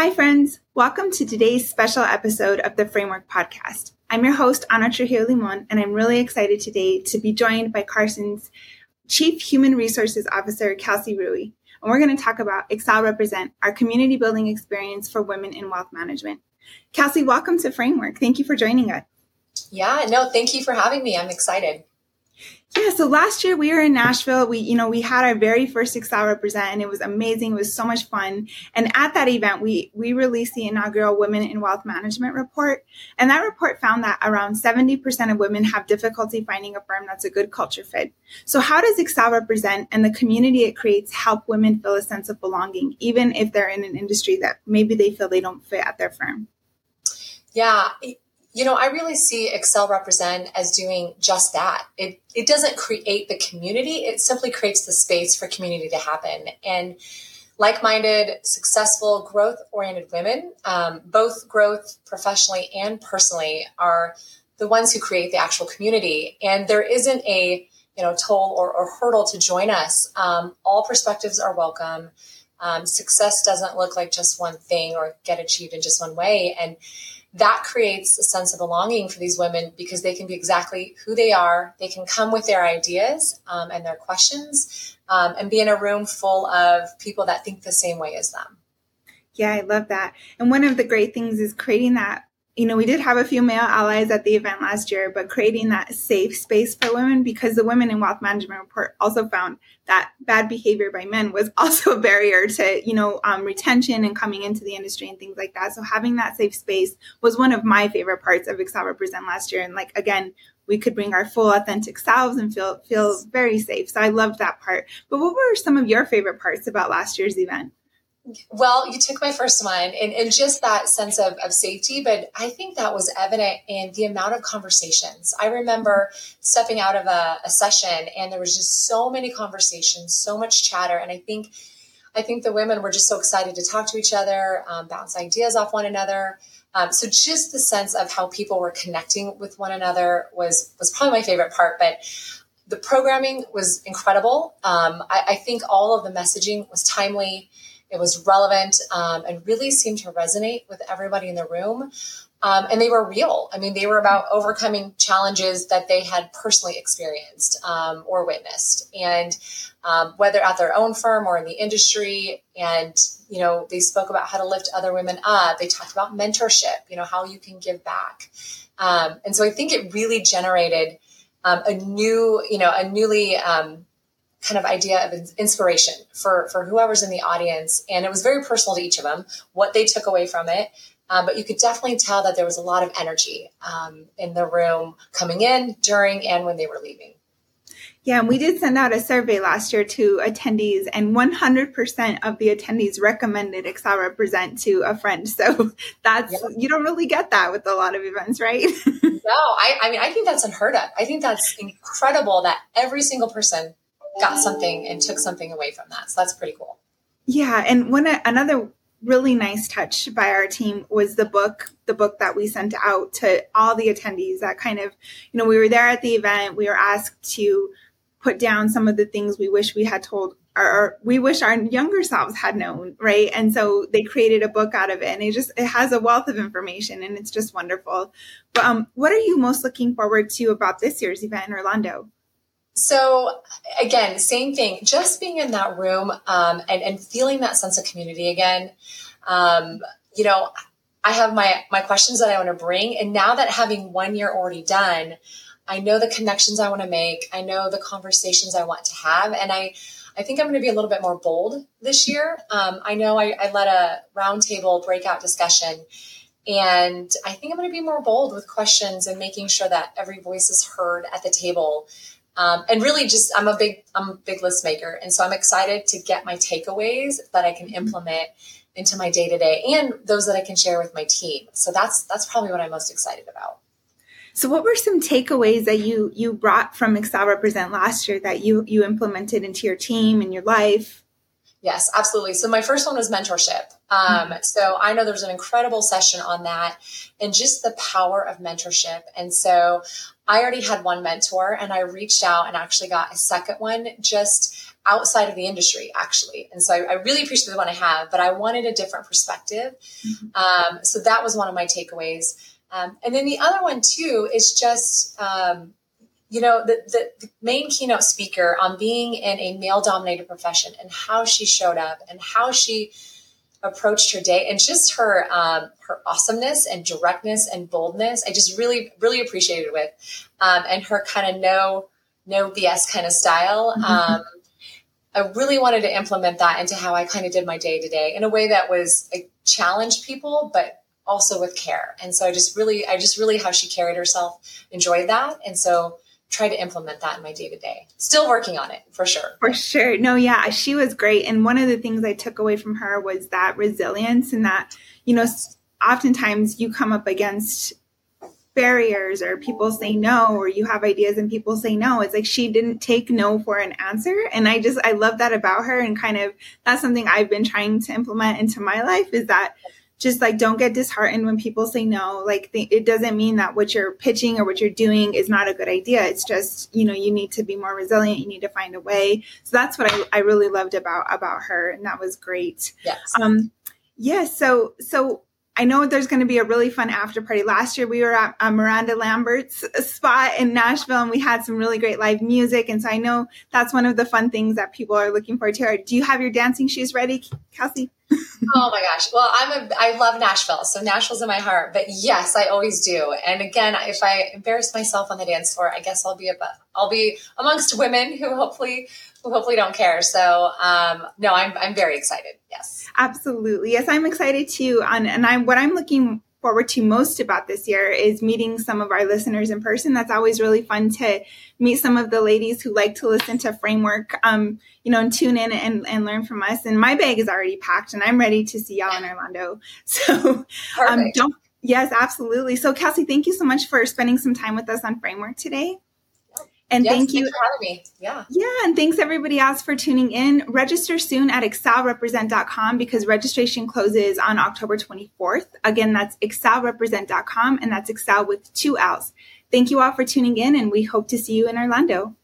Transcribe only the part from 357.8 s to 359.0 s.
to implement into my